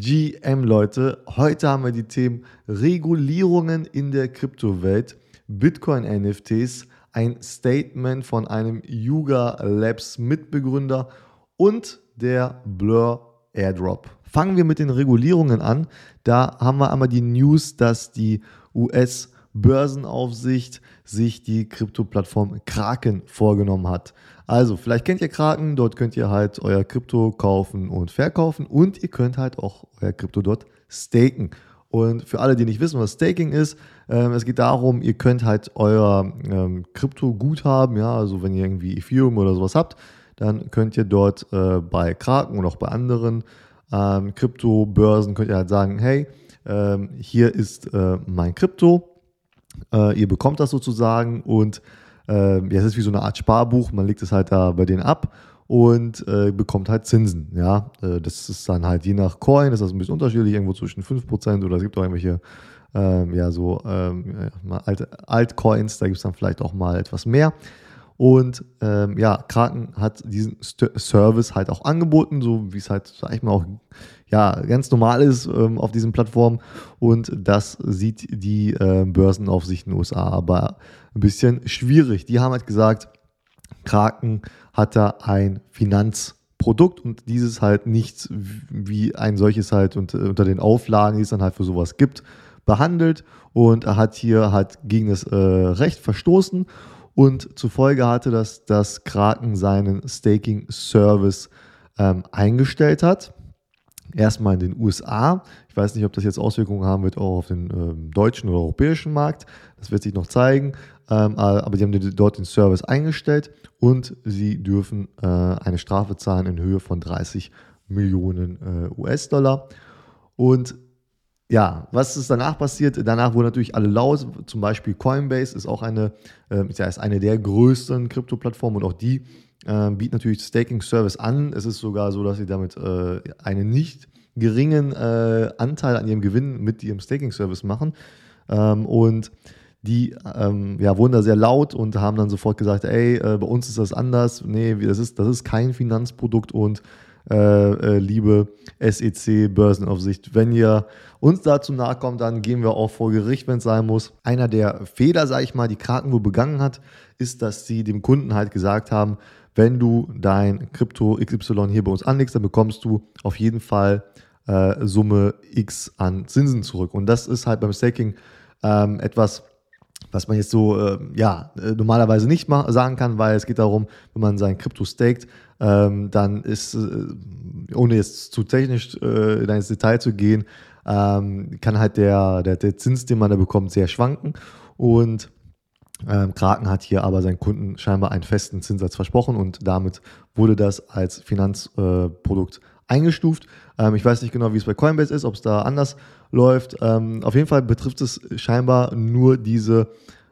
[0.00, 1.22] GM, Leute.
[1.28, 9.62] Heute haben wir die Themen Regulierungen in der Kryptowelt, Bitcoin-NFTs, ein Statement von einem Yuga
[9.62, 11.10] Labs Mitbegründer
[11.58, 14.08] und der Blur Airdrop.
[14.22, 15.86] Fangen wir mit den Regulierungen an.
[16.24, 18.40] Da haben wir einmal die News, dass die
[18.74, 24.14] US Börsenaufsicht sich die Krypto-Plattform Kraken vorgenommen hat.
[24.50, 29.00] Also, vielleicht kennt ihr Kraken, dort könnt ihr halt euer Krypto kaufen und verkaufen und
[29.00, 31.50] ihr könnt halt auch euer Krypto dort staken.
[31.88, 35.44] Und für alle, die nicht wissen, was Staking ist, ähm, es geht darum, ihr könnt
[35.44, 39.94] halt euer ähm, Krypto-Guthaben, ja, also wenn ihr irgendwie Ethereum oder sowas habt,
[40.34, 43.44] dann könnt ihr dort äh, bei Kraken und auch bei anderen
[43.92, 46.26] ähm, Krypto-Börsen könnt ihr halt sagen, hey,
[46.66, 49.10] ähm, hier ist äh, mein Krypto,
[49.94, 51.82] äh, ihr bekommt das sozusagen und
[52.30, 54.86] äh, ja, es ist wie so eine Art Sparbuch, man legt es halt da bei
[54.86, 55.34] denen ab
[55.66, 57.48] und äh, bekommt halt Zinsen.
[57.54, 60.72] Ja, äh, das ist dann halt je nach Coin, ist das ein bisschen unterschiedlich, irgendwo
[60.72, 62.40] zwischen 5% oder es gibt auch irgendwelche,
[62.94, 64.50] ähm, ja, so ähm,
[64.84, 67.52] Alt Altcoins, da gibt es dann vielleicht auch mal etwas mehr.
[68.20, 73.06] Und ähm, ja, Kraken hat diesen St Service halt auch angeboten, so wie es halt,
[73.06, 73.64] sag ich mal, auch
[74.26, 76.58] ja, ganz normal ist ähm, auf diesen Plattformen.
[76.98, 80.76] Und das sieht die äh, Börsenaufsicht in den USA aber
[81.14, 82.26] ein bisschen schwierig.
[82.26, 83.08] Die haben halt gesagt,
[83.84, 84.42] Kraken
[84.74, 90.60] hat da ein Finanzprodukt und dieses halt nicht wie ein solches halt äh, unter den
[90.60, 92.22] Auflagen, die es dann halt für sowas gibt,
[92.66, 93.24] behandelt
[93.54, 96.66] und er hat hier halt gegen das äh, Recht verstoßen
[97.14, 101.50] und zufolge hatte das, dass Kraken seinen Staking-Service
[101.98, 103.34] ähm, eingestellt hat.
[104.14, 105.44] Erstmal in den USA.
[105.68, 108.58] Ich weiß nicht, ob das jetzt Auswirkungen haben wird auch auf den ähm, deutschen oder
[108.58, 109.46] europäischen Markt.
[109.76, 110.72] Das wird sich noch zeigen.
[111.08, 116.46] Ähm, aber die haben dort den Service eingestellt und sie dürfen äh, eine Strafe zahlen
[116.46, 117.50] in Höhe von 30
[117.88, 119.68] Millionen äh, US-Dollar.
[120.36, 120.76] Und
[121.50, 122.96] ja, was ist danach passiert?
[123.04, 124.24] Danach wurden natürlich alle laut.
[124.46, 126.12] Zum Beispiel Coinbase ist auch eine,
[126.48, 129.24] äh, ist eine der größten Krypto-Plattformen und auch die
[129.66, 131.52] äh, bietet natürlich Staking-Service an.
[131.52, 136.20] Es ist sogar so, dass sie damit äh, einen nicht geringen äh, Anteil an ihrem
[136.20, 137.94] Gewinn mit ihrem Staking-Service machen.
[138.48, 139.32] Ähm, und
[139.82, 143.46] die ähm, ja, wurden da sehr laut und haben dann sofort gesagt, ey, äh, bei
[143.46, 144.44] uns ist das anders.
[144.44, 146.80] Nee, das ist, das ist kein Finanzprodukt und
[147.28, 148.48] äh, äh, liebe
[148.80, 150.34] SEC-Börsenaufsicht.
[150.34, 150.86] Wenn ihr
[151.20, 154.12] uns dazu nahe kommt, dann gehen wir auch vor Gericht, wenn es sein muss.
[154.22, 156.80] Einer der Fehler, sage ich mal, die Kraken wohl begangen hat,
[157.18, 159.18] ist, dass sie dem Kunden halt gesagt haben,
[159.54, 164.04] wenn du dein Krypto XY hier bei uns anlegst, dann bekommst du auf jeden Fall
[164.46, 166.94] äh, Summe X an Zinsen zurück.
[166.94, 168.14] Und das ist halt beim Staking
[168.62, 169.42] ähm, etwas,
[170.12, 174.22] was man jetzt so äh, ja normalerweise nicht sagen kann, weil es geht darum, wenn
[174.22, 175.26] man sein Krypto staked,
[175.60, 180.44] ähm, dann ist, äh, ohne jetzt zu technisch äh, ins Detail zu gehen,
[180.86, 184.32] ähm, kann halt der, der, der Zins, den man da bekommt, sehr schwanken.
[184.76, 185.30] Und
[186.08, 190.00] ähm, Kraken hat hier aber seinen Kunden scheinbar einen festen Zinssatz versprochen und damit
[190.34, 193.46] wurde das als Finanzprodukt äh, eingestuft.
[193.78, 195.96] Ähm, ich weiß nicht genau, wie es bei Coinbase ist, ob es da anders
[196.30, 196.76] läuft.
[196.80, 199.88] Ähm, auf jeden Fall betrifft es scheinbar nur diese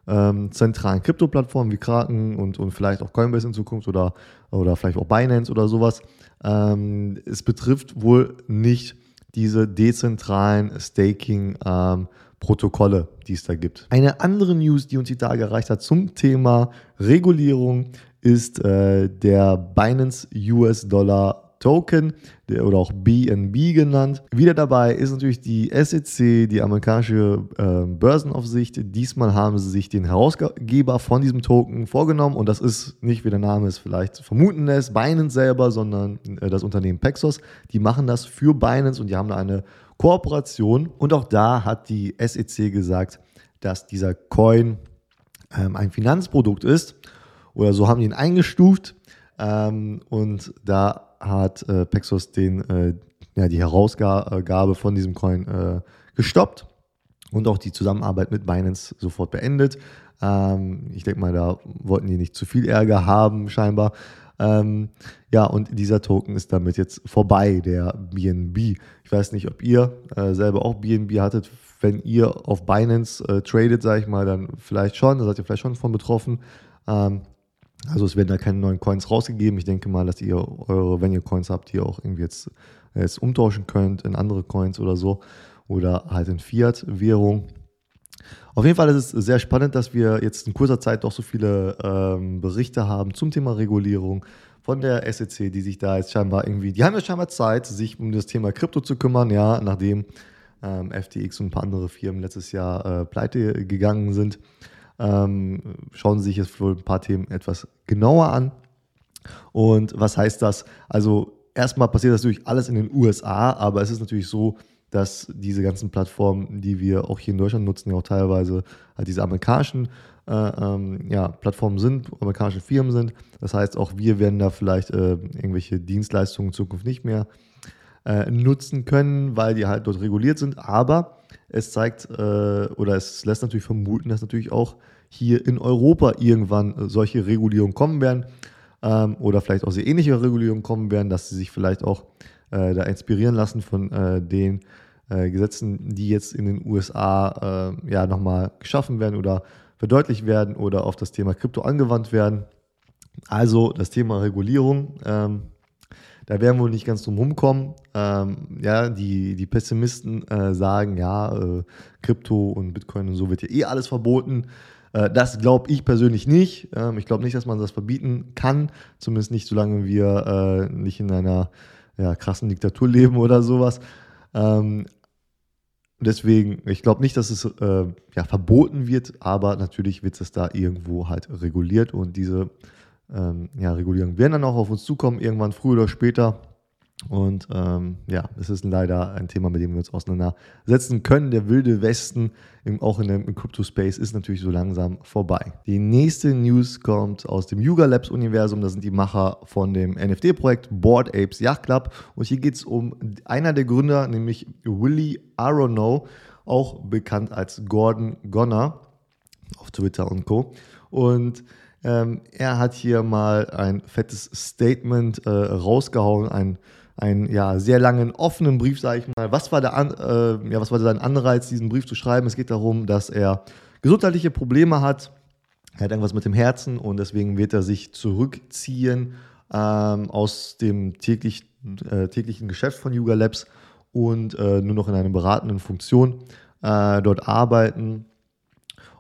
[0.09, 4.15] ähm, zentralen Krypto-Plattformen wie Kraken und, und vielleicht auch Coinbase in Zukunft oder,
[4.51, 6.01] oder vielleicht auch Binance oder sowas.
[6.43, 8.97] Ähm, es betrifft wohl nicht
[9.35, 13.87] diese dezentralen Staking-Protokolle, ähm, die es da gibt.
[13.91, 17.91] Eine andere News, die uns die Tage erreicht hat zum Thema Regulierung,
[18.21, 22.15] ist äh, der Binance US-Dollar Token
[22.51, 24.23] oder auch BNB genannt.
[24.35, 28.81] Wieder dabei ist natürlich die SEC, die amerikanische äh, Börsenaufsicht.
[28.95, 33.31] Diesmal haben sie sich den Herausgeber von diesem Token vorgenommen und das ist nicht, wie
[33.31, 37.41] der Name es vielleicht vermuten lässt, Binance selber, sondern äh, das Unternehmen Paxos.
[37.73, 39.65] Die machen das für Binance und die haben da eine
[39.97, 43.21] Kooperation und auch da hat die SEC gesagt,
[43.61, 44.79] dass dieser Coin
[45.57, 46.95] ähm, ein Finanzprodukt ist
[47.55, 48.95] oder so haben die ihn eingestuft.
[49.39, 52.95] Ähm, und da hat äh, Paxos den, äh,
[53.35, 55.81] ja, die Herausgabe von diesem Coin äh,
[56.15, 56.67] gestoppt
[57.31, 59.79] und auch die Zusammenarbeit mit Binance sofort beendet.
[60.21, 63.93] Ähm, ich denke mal, da wollten die nicht zu viel Ärger haben, scheinbar.
[64.39, 64.91] Ähm,
[65.33, 68.79] ja, und dieser Token ist damit jetzt vorbei, der BNB.
[69.05, 71.51] Ich weiß nicht, ob ihr äh, selber auch BNB hattet.
[71.81, 75.45] Wenn ihr auf Binance äh, tradet, sage ich mal, dann vielleicht schon, da seid ihr
[75.45, 76.41] vielleicht schon von betroffen.
[76.87, 77.23] Ähm,
[77.87, 79.59] also es werden da keine neuen Coins rausgegeben.
[79.59, 82.51] Ich denke mal, dass ihr eure, wenn ihr Coins habt, die auch irgendwie jetzt,
[82.95, 85.21] jetzt umtauschen könnt in andere Coins oder so
[85.69, 87.49] oder halt in Fiat-Währung.
[88.55, 91.23] Auf jeden Fall ist es sehr spannend, dass wir jetzt in kurzer Zeit doch so
[91.23, 94.25] viele ähm, Berichte haben zum Thema Regulierung
[94.63, 98.01] von der SEC, die sich da jetzt scheinbar irgendwie, die haben ja scheinbar Zeit, sich
[98.01, 100.05] um das Thema Krypto zu kümmern, ja, nachdem
[100.63, 104.39] ähm, FTX und ein paar andere Firmen letztes Jahr äh, pleite gegangen sind.
[104.99, 105.63] Ähm,
[105.93, 108.53] schauen Sie sich jetzt wohl ein paar Themen etwas genauer an.
[109.53, 110.65] Und was heißt das?
[110.89, 114.57] Also erstmal passiert das natürlich alles in den USA, aber es ist natürlich so,
[114.91, 118.65] dass diese ganzen Plattformen, die wir auch hier in Deutschland nutzen, ja auch teilweise
[118.97, 119.89] halt diese amerikanischen
[120.27, 123.13] äh, ähm, ja, Plattformen sind, amerikanische Firmen sind.
[123.41, 127.27] Das heißt, auch wir werden da vielleicht äh, irgendwelche Dienstleistungen in Zukunft nicht mehr
[128.05, 130.59] äh, nutzen können, weil die halt dort reguliert sind.
[130.59, 131.18] Aber
[131.49, 134.77] es zeigt äh, oder es lässt natürlich vermuten, dass natürlich auch
[135.09, 138.27] hier in Europa irgendwann solche Regulierungen kommen werden
[138.83, 142.05] ähm, oder vielleicht auch sehr ähnliche Regulierungen kommen werden, dass sie sich vielleicht auch
[142.51, 144.61] äh, da inspirieren lassen von äh, den
[145.09, 149.43] äh, Gesetzen, die jetzt in den USA äh, ja nochmal geschaffen werden oder
[149.79, 152.45] verdeutlicht werden oder auf das Thema Krypto angewandt werden.
[153.29, 154.95] Also das Thema Regulierung.
[155.05, 155.43] Ähm,
[156.29, 157.73] da werden wir wohl nicht ganz drum rumkommen.
[157.95, 161.63] Ähm, ja, die, die Pessimisten äh, sagen, ja, äh,
[162.03, 164.45] Krypto und Bitcoin und so wird ja eh alles verboten.
[164.93, 166.69] Äh, das glaube ich persönlich nicht.
[166.77, 168.71] Ähm, ich glaube nicht, dass man das verbieten kann.
[168.99, 171.51] Zumindest nicht, solange wir äh, nicht in einer
[171.97, 173.81] ja, krassen Diktatur leben oder sowas.
[174.35, 174.85] Ähm,
[175.99, 180.51] deswegen, ich glaube nicht, dass es äh, ja, verboten wird, aber natürlich wird es da
[180.53, 182.51] irgendwo halt reguliert und diese
[183.15, 186.41] ähm, ja, Regulierungen werden dann auch auf uns zukommen, irgendwann früher oder später.
[187.09, 191.31] Und ähm, ja, es ist leider ein Thema, mit dem wir uns auseinandersetzen können.
[191.31, 192.33] Der wilde Westen,
[192.65, 195.53] im, auch in dem Crypto-Space, ist natürlich so langsam vorbei.
[195.67, 198.61] Die nächste News kommt aus dem Yuga Labs Universum.
[198.61, 201.93] Das sind die Macher von dem NFT-Projekt Board Apes Yacht Club.
[202.17, 206.09] Und hier geht es um einer der Gründer, nämlich Willy Aronow,
[206.45, 208.81] auch bekannt als Gordon Gonner
[209.59, 210.53] auf Twitter und Co.
[210.91, 211.45] Und
[211.85, 216.59] ähm, er hat hier mal ein fettes Statement äh, rausgehauen, ein
[216.99, 219.31] einen ja, sehr langen offenen Brief, sage ich mal.
[219.31, 222.27] Was war, der An äh, ja, was war sein Anreiz, diesen Brief zu schreiben?
[222.27, 223.45] Es geht darum, dass er
[223.83, 225.13] gesundheitliche Probleme hat.
[225.77, 229.15] Er hat irgendwas mit dem Herzen und deswegen wird er sich zurückziehen
[229.53, 231.45] ähm, aus dem täglich,
[231.89, 233.47] äh, täglichen Geschäft von Yuga Labs
[233.93, 236.25] und äh, nur noch in einer beratenden Funktion
[236.63, 238.07] äh, dort arbeiten.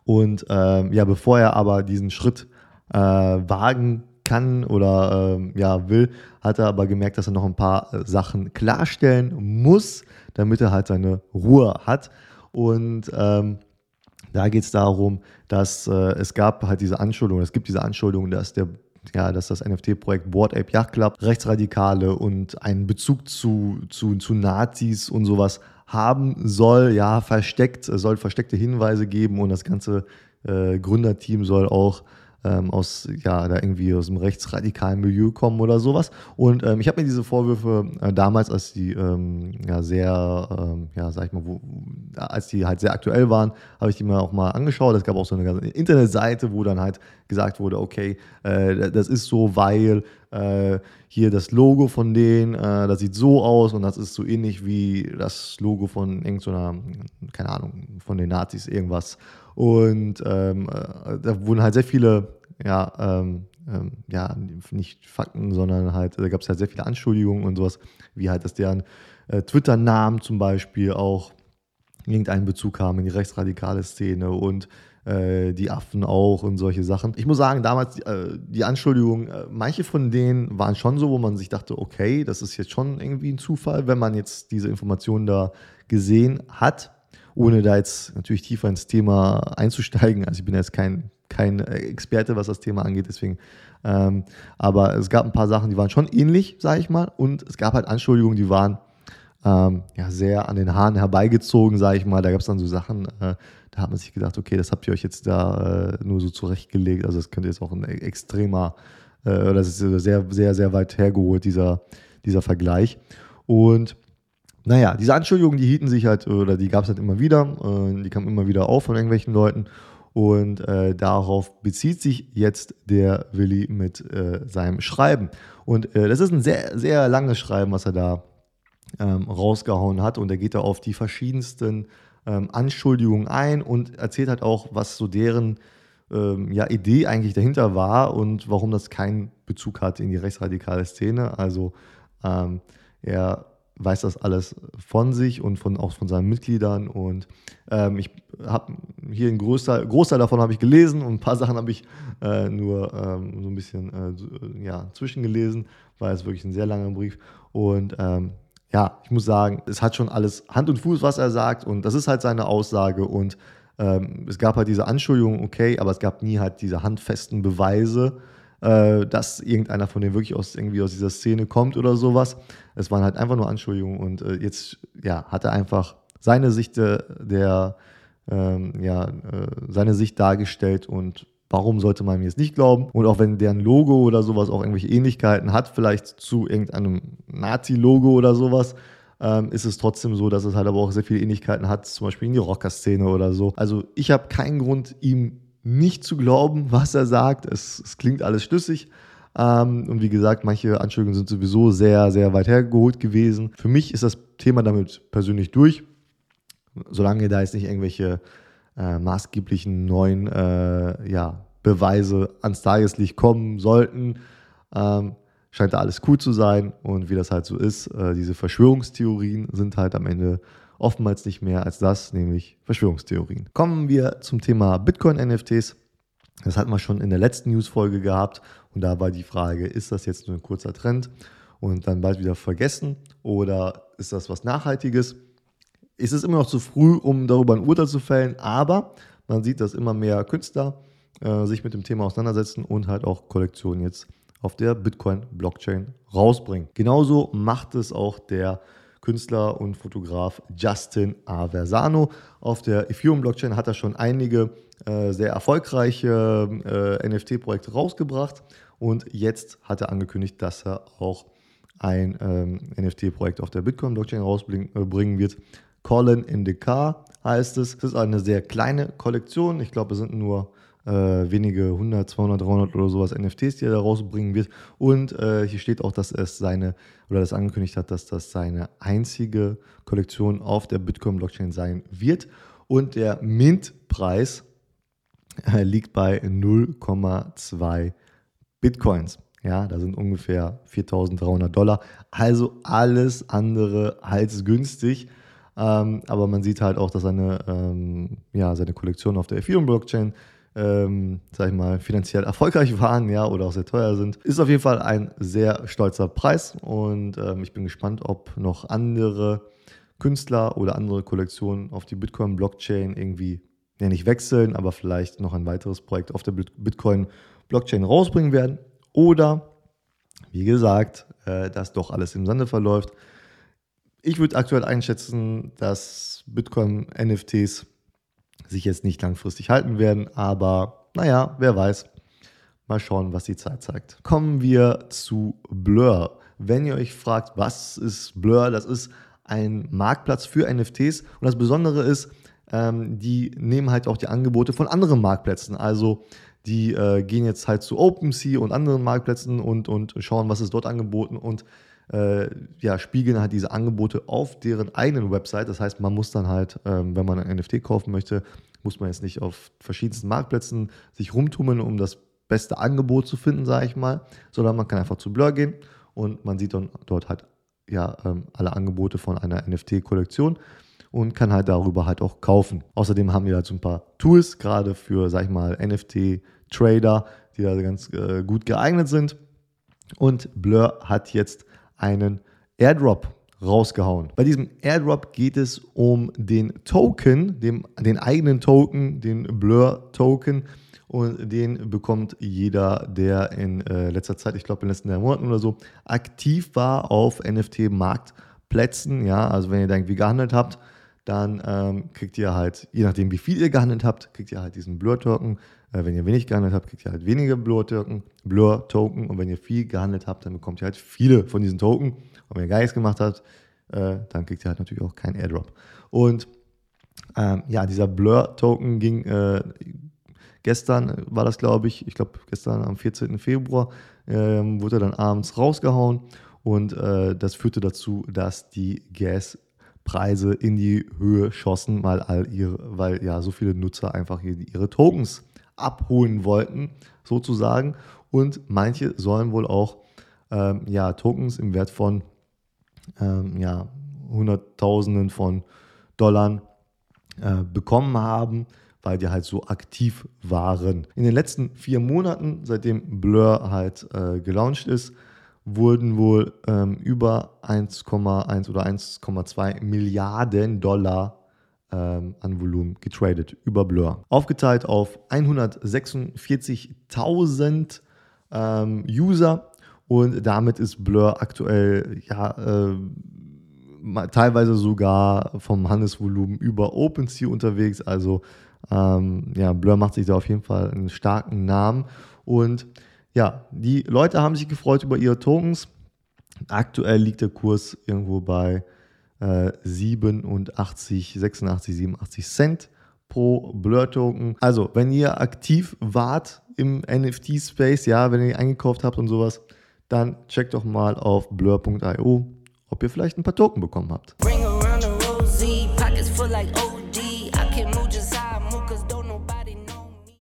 [0.04, 2.47] Und ähm, ja, bevor er aber diesen Schritt
[2.92, 6.10] äh, wagen kann oder ähm, ja will,
[6.42, 10.02] hat er aber gemerkt, dass er noch ein paar äh, Sachen klarstellen muss,
[10.34, 12.10] damit er halt seine Ruhe hat.
[12.52, 13.58] Und ähm,
[14.32, 18.30] da geht es darum, dass äh, es gab halt diese Anschuldigung, es gibt diese Anschuldigung,
[18.30, 18.68] dass der
[19.14, 24.34] ja, dass das NFT-Projekt Board Ape Yacht Club Rechtsradikale und einen Bezug zu, zu, zu
[24.34, 30.04] Nazis und sowas haben soll, ja, versteckt, soll versteckte Hinweise geben und das ganze
[30.44, 32.02] äh, Gründerteam soll auch
[32.44, 36.10] ähm, aus, ja, da irgendwie aus dem rechtsradikalen Milieu kommen oder sowas.
[36.36, 40.88] Und ähm, ich habe mir diese Vorwürfe äh, damals, als die ähm, ja sehr, ähm,
[40.94, 41.60] ja, sag ich mal, wo,
[42.16, 44.94] als die halt sehr aktuell waren, habe ich die mir auch mal angeschaut.
[44.96, 49.08] Es gab auch so eine ganze Internetseite, wo dann halt gesagt wurde, okay, äh, das
[49.08, 53.82] ist so, weil äh, hier das Logo von denen, äh, das sieht so aus und
[53.82, 56.74] das ist so ähnlich wie das Logo von irgendeiner,
[57.32, 59.18] keine Ahnung, von den Nazis irgendwas.
[59.58, 64.36] Und ähm, äh, da wurden halt sehr viele, ja, ähm, ähm, ja,
[64.70, 67.80] nicht Fakten, sondern halt, da gab es halt sehr viele Anschuldigungen und sowas,
[68.14, 68.84] wie halt, dass deren
[69.26, 71.32] äh, Twitter-Namen zum Beispiel auch
[72.06, 74.68] irgendeinen Bezug haben in die rechtsradikale Szene und
[75.06, 77.14] äh, die Affen auch und solche Sachen.
[77.16, 81.18] Ich muss sagen, damals äh, die Anschuldigungen, äh, manche von denen waren schon so, wo
[81.18, 84.68] man sich dachte, okay, das ist jetzt schon irgendwie ein Zufall, wenn man jetzt diese
[84.68, 85.50] Informationen da
[85.88, 86.92] gesehen hat
[87.38, 90.24] ohne da jetzt natürlich tiefer ins Thema einzusteigen.
[90.24, 93.38] Also ich bin jetzt kein, kein Experte, was das Thema angeht, deswegen.
[93.84, 94.24] Ähm,
[94.58, 97.12] aber es gab ein paar Sachen, die waren schon ähnlich, sage ich mal.
[97.16, 98.78] Und es gab halt Anschuldigungen, die waren
[99.44, 102.22] ähm, ja, sehr an den Haaren herbeigezogen, sage ich mal.
[102.22, 103.36] Da gab es dann so Sachen, äh,
[103.70, 106.30] da hat man sich gedacht, okay, das habt ihr euch jetzt da äh, nur so
[106.30, 107.04] zurechtgelegt.
[107.06, 108.74] Also das könnte jetzt auch ein extremer,
[109.24, 111.82] äh, oder das ist sehr, sehr, sehr weit hergeholt, dieser,
[112.24, 112.98] dieser Vergleich.
[113.46, 113.96] Und
[114.64, 118.02] naja, diese Anschuldigungen, die hielten sich halt, oder die gab es halt immer wieder, äh,
[118.02, 119.66] die kamen immer wieder auf von irgendwelchen Leuten.
[120.12, 125.30] Und äh, darauf bezieht sich jetzt der Willi mit äh, seinem Schreiben.
[125.64, 128.24] Und äh, das ist ein sehr, sehr langes Schreiben, was er da
[128.98, 130.18] ähm, rausgehauen hat.
[130.18, 131.86] Und er geht da auf die verschiedensten
[132.26, 135.58] ähm, Anschuldigungen ein und erzählt halt auch, was so deren
[136.10, 140.84] ähm, ja, Idee eigentlich dahinter war und warum das keinen Bezug hat in die rechtsradikale
[140.84, 141.38] Szene.
[141.38, 141.72] Also
[142.24, 142.60] ähm,
[143.02, 143.46] er
[143.78, 146.88] weiß das alles von sich und von, auch von seinen Mitgliedern.
[146.88, 147.28] Und
[147.70, 148.10] ähm, ich
[148.44, 148.74] habe
[149.10, 151.84] hier ein Großteil, Großteil davon habe ich gelesen und ein paar Sachen habe ich
[152.20, 155.66] äh, nur ähm, so ein bisschen äh, ja, zwischengelesen,
[155.98, 157.18] weil es wirklich ein sehr langer Brief.
[157.52, 158.32] Und ähm,
[158.72, 161.64] ja, ich muss sagen, es hat schon alles Hand und Fuß, was er sagt.
[161.64, 163.04] Und das ist halt seine Aussage.
[163.04, 163.38] Und
[163.78, 168.18] ähm, es gab halt diese Anschuldigungen, okay, aber es gab nie halt diese handfesten Beweise
[168.60, 172.36] äh, dass irgendeiner von denen wirklich aus, irgendwie aus dieser Szene kommt oder sowas.
[172.74, 176.76] Es waren halt einfach nur Anschuldigungen und äh, jetzt ja, hat er einfach seine Sicht
[176.76, 177.76] der, der
[178.30, 179.10] ähm, ja, äh,
[179.68, 182.88] seine Sicht dargestellt und warum sollte man mir jetzt nicht glauben?
[182.92, 188.10] Und auch wenn deren Logo oder sowas auch irgendwelche Ähnlichkeiten hat, vielleicht zu irgendeinem Nazi-Logo
[188.10, 188.74] oder sowas,
[189.20, 192.06] ähm, ist es trotzdem so, dass es halt aber auch sehr viele Ähnlichkeiten hat, zum
[192.06, 193.52] Beispiel in die Rocker-Szene oder so.
[193.56, 197.46] Also ich habe keinen Grund, ihm nicht zu glauben, was er sagt.
[197.46, 198.88] Es, es klingt alles schlüssig.
[199.36, 203.52] Ähm, und wie gesagt, manche Anschuldigungen sind sowieso sehr, sehr weit hergeholt gewesen.
[203.56, 205.84] Für mich ist das Thema damit persönlich durch.
[206.90, 208.20] Solange da jetzt nicht irgendwelche
[208.76, 214.20] äh, maßgeblichen neuen äh, ja, Beweise ans Tageslicht kommen sollten,
[214.74, 215.16] ähm,
[215.50, 216.72] scheint da alles cool zu sein.
[216.82, 220.40] Und wie das halt so ist, äh, diese Verschwörungstheorien sind halt am Ende
[220.78, 223.48] oftmals nicht mehr als das, nämlich Verschwörungstheorien.
[223.52, 225.76] Kommen wir zum Thema Bitcoin-NFTs.
[226.44, 228.40] Das hatten wir schon in der letzten News-Folge gehabt
[228.74, 231.10] und da war die Frage, ist das jetzt nur ein kurzer Trend
[231.58, 235.16] und dann bald wieder vergessen oder ist das was Nachhaltiges?
[235.96, 238.94] Es ist immer noch zu früh, um darüber ein Urteil zu fällen, aber
[239.26, 240.80] man sieht, dass immer mehr Künstler
[241.20, 244.06] äh, sich mit dem Thema auseinandersetzen und halt auch Kollektionen jetzt
[244.40, 246.68] auf der Bitcoin-Blockchain rausbringen.
[246.74, 248.60] Genauso macht es auch der
[249.08, 252.10] Künstler und Fotograf Justin Aversano.
[252.42, 254.50] Auf der Ethereum-Blockchain hat er schon einige
[254.84, 258.42] äh, sehr erfolgreiche äh, NFT-Projekte rausgebracht
[258.78, 261.24] und jetzt hat er angekündigt, dass er auch
[261.78, 265.38] ein ähm, NFT-Projekt auf der Bitcoin-Blockchain rausbringen äh, wird.
[265.82, 267.76] Colin in the Car heißt es.
[267.76, 269.60] Es ist eine sehr kleine Kollektion.
[269.60, 270.52] Ich glaube, es sind nur
[270.88, 274.48] äh, wenige 100, 200, 300 oder sowas NFTs, die er da rausbringen wird.
[274.78, 276.74] Und äh, hier steht auch, dass es seine,
[277.10, 282.28] oder das angekündigt hat, dass das seine einzige Kollektion auf der Bitcoin-Blockchain sein wird.
[282.66, 284.44] Und der Mint-Preis
[285.44, 287.92] äh, liegt bei 0,2
[288.60, 289.18] Bitcoins.
[289.42, 291.80] Ja, da sind ungefähr 4.300 Dollar.
[292.10, 295.08] Also alles andere als günstig.
[295.56, 300.12] Ähm, aber man sieht halt auch, dass seine, ähm, ja, seine Kollektion auf der Ethereum-Blockchain
[300.58, 304.16] ähm, sag ich mal, finanziell erfolgreich waren, ja, oder auch sehr teuer sind.
[304.16, 308.68] Ist auf jeden Fall ein sehr stolzer Preis und ähm, ich bin gespannt, ob noch
[308.68, 309.42] andere
[310.00, 313.40] Künstler oder andere Kollektionen auf die Bitcoin-Blockchain irgendwie,
[313.80, 318.58] ja nicht wechseln, aber vielleicht noch ein weiteres Projekt auf der Bitcoin-Blockchain rausbringen werden.
[318.92, 319.48] Oder,
[320.32, 322.90] wie gesagt, äh, dass doch alles im Sande verläuft.
[324.02, 327.66] Ich würde aktuell einschätzen, dass Bitcoin-NFTs
[328.48, 331.86] sich jetzt nicht langfristig halten werden, aber naja, wer weiß.
[332.66, 334.02] Mal schauen, was die Zeit zeigt.
[334.02, 336.18] Kommen wir zu Blur.
[336.36, 338.90] Wenn ihr euch fragt, was ist Blur, das ist
[339.24, 342.10] ein Marktplatz für NFTs und das Besondere ist,
[342.52, 345.56] ähm, die nehmen halt auch die Angebote von anderen Marktplätzen.
[345.56, 346.04] Also
[346.46, 350.54] die äh, gehen jetzt halt zu OpenSea und anderen Marktplätzen und, und schauen, was ist
[350.54, 351.44] dort angeboten und
[351.92, 352.28] äh,
[352.60, 355.48] ja, spiegeln halt diese Angebote auf deren eigenen Website.
[355.48, 358.22] Das heißt, man muss dann halt, ähm, wenn man ein NFT kaufen möchte,
[358.62, 363.46] muss man jetzt nicht auf verschiedensten Marktplätzen sich rumtummeln, um das beste Angebot zu finden,
[363.46, 365.54] sage ich mal, sondern man kann einfach zu Blur gehen
[365.94, 367.24] und man sieht dann dort halt
[367.68, 370.38] ja ähm, alle Angebote von einer NFT-Kollektion
[370.90, 372.64] und kann halt darüber halt auch kaufen.
[372.74, 377.42] Außerdem haben wir halt so ein paar Tools, gerade für, sag ich mal, NFT-Trader, die
[377.42, 379.16] da ganz äh, gut geeignet sind.
[379.96, 381.44] Und Blur hat jetzt
[381.78, 382.20] einen
[382.58, 383.08] Airdrop
[383.40, 384.10] rausgehauen.
[384.16, 390.44] Bei diesem Airdrop geht es um den Token, dem, den eigenen Token, den Blur-Token.
[390.88, 394.98] Und den bekommt jeder, der in äh, letzter Zeit, ich glaube in den letzten drei
[394.98, 399.04] Monaten oder so, aktiv war auf NFT-Marktplätzen.
[399.04, 400.58] Ja, also wenn ihr da irgendwie gehandelt habt,
[401.04, 404.56] dann ähm, kriegt ihr halt, je nachdem wie viel ihr gehandelt habt, kriegt ihr halt
[404.56, 405.38] diesen Blur-Token.
[405.72, 408.02] Äh, wenn ihr wenig gehandelt habt, kriegt ihr halt weniger Blur-Token.
[408.24, 409.08] Blur-Token.
[409.08, 411.92] Und wenn ihr viel gehandelt habt, dann bekommt ihr halt viele von diesen Token.
[411.92, 413.22] Und wenn ihr gar nichts gemacht habt,
[413.72, 415.52] äh, dann kriegt ihr halt natürlich auch keinen Airdrop.
[415.90, 416.28] Und
[417.16, 419.42] ähm, ja, dieser Blur-Token ging äh,
[420.42, 423.18] gestern, war das glaube ich, ich glaube gestern am 14.
[423.18, 423.70] Februar,
[424.06, 426.00] ähm, wurde dann abends rausgehauen.
[426.42, 432.56] Und äh, das führte dazu, dass die Gaspreise in die Höhe schossen, weil, all ihre,
[432.60, 435.24] weil ja so viele Nutzer einfach ihre Tokens
[435.58, 436.70] abholen wollten,
[437.04, 437.74] sozusagen.
[438.10, 439.78] Und manche sollen wohl auch
[440.30, 442.02] ähm, ja, Tokens im Wert von
[443.00, 443.68] ähm, ja,
[444.10, 445.44] Hunderttausenden von
[445.96, 446.42] Dollar
[447.20, 448.46] äh, bekommen haben,
[448.82, 450.86] weil die halt so aktiv waren.
[450.94, 454.92] In den letzten vier Monaten, seitdem Blur halt äh, gelauncht ist,
[455.44, 461.17] wurden wohl ähm, über 1,1 oder 1,2 Milliarden Dollar
[461.72, 464.04] ähm, an Volumen getradet über Blur.
[464.08, 467.80] Aufgeteilt auf 146.000
[468.30, 469.50] ähm, User
[469.86, 472.74] und damit ist Blur aktuell ja äh,
[474.10, 477.80] teilweise sogar vom Handelsvolumen über OpenSea unterwegs.
[477.80, 478.22] Also
[478.70, 481.84] ähm, ja, Blur macht sich da auf jeden Fall einen starken Namen
[482.24, 482.66] und
[483.14, 485.68] ja, die Leute haben sich gefreut über ihre Tokens.
[486.48, 488.64] Aktuell liegt der Kurs irgendwo bei
[489.20, 492.70] äh, 87, 86, 87 Cent
[493.08, 494.36] pro Blur-Token.
[494.40, 499.40] Also, wenn ihr aktiv wart im NFT-Space, ja, wenn ihr eingekauft habt und sowas,
[499.88, 502.26] dann checkt doch mal auf blur.io,
[502.68, 504.16] ob ihr vielleicht ein paar Token bekommen habt.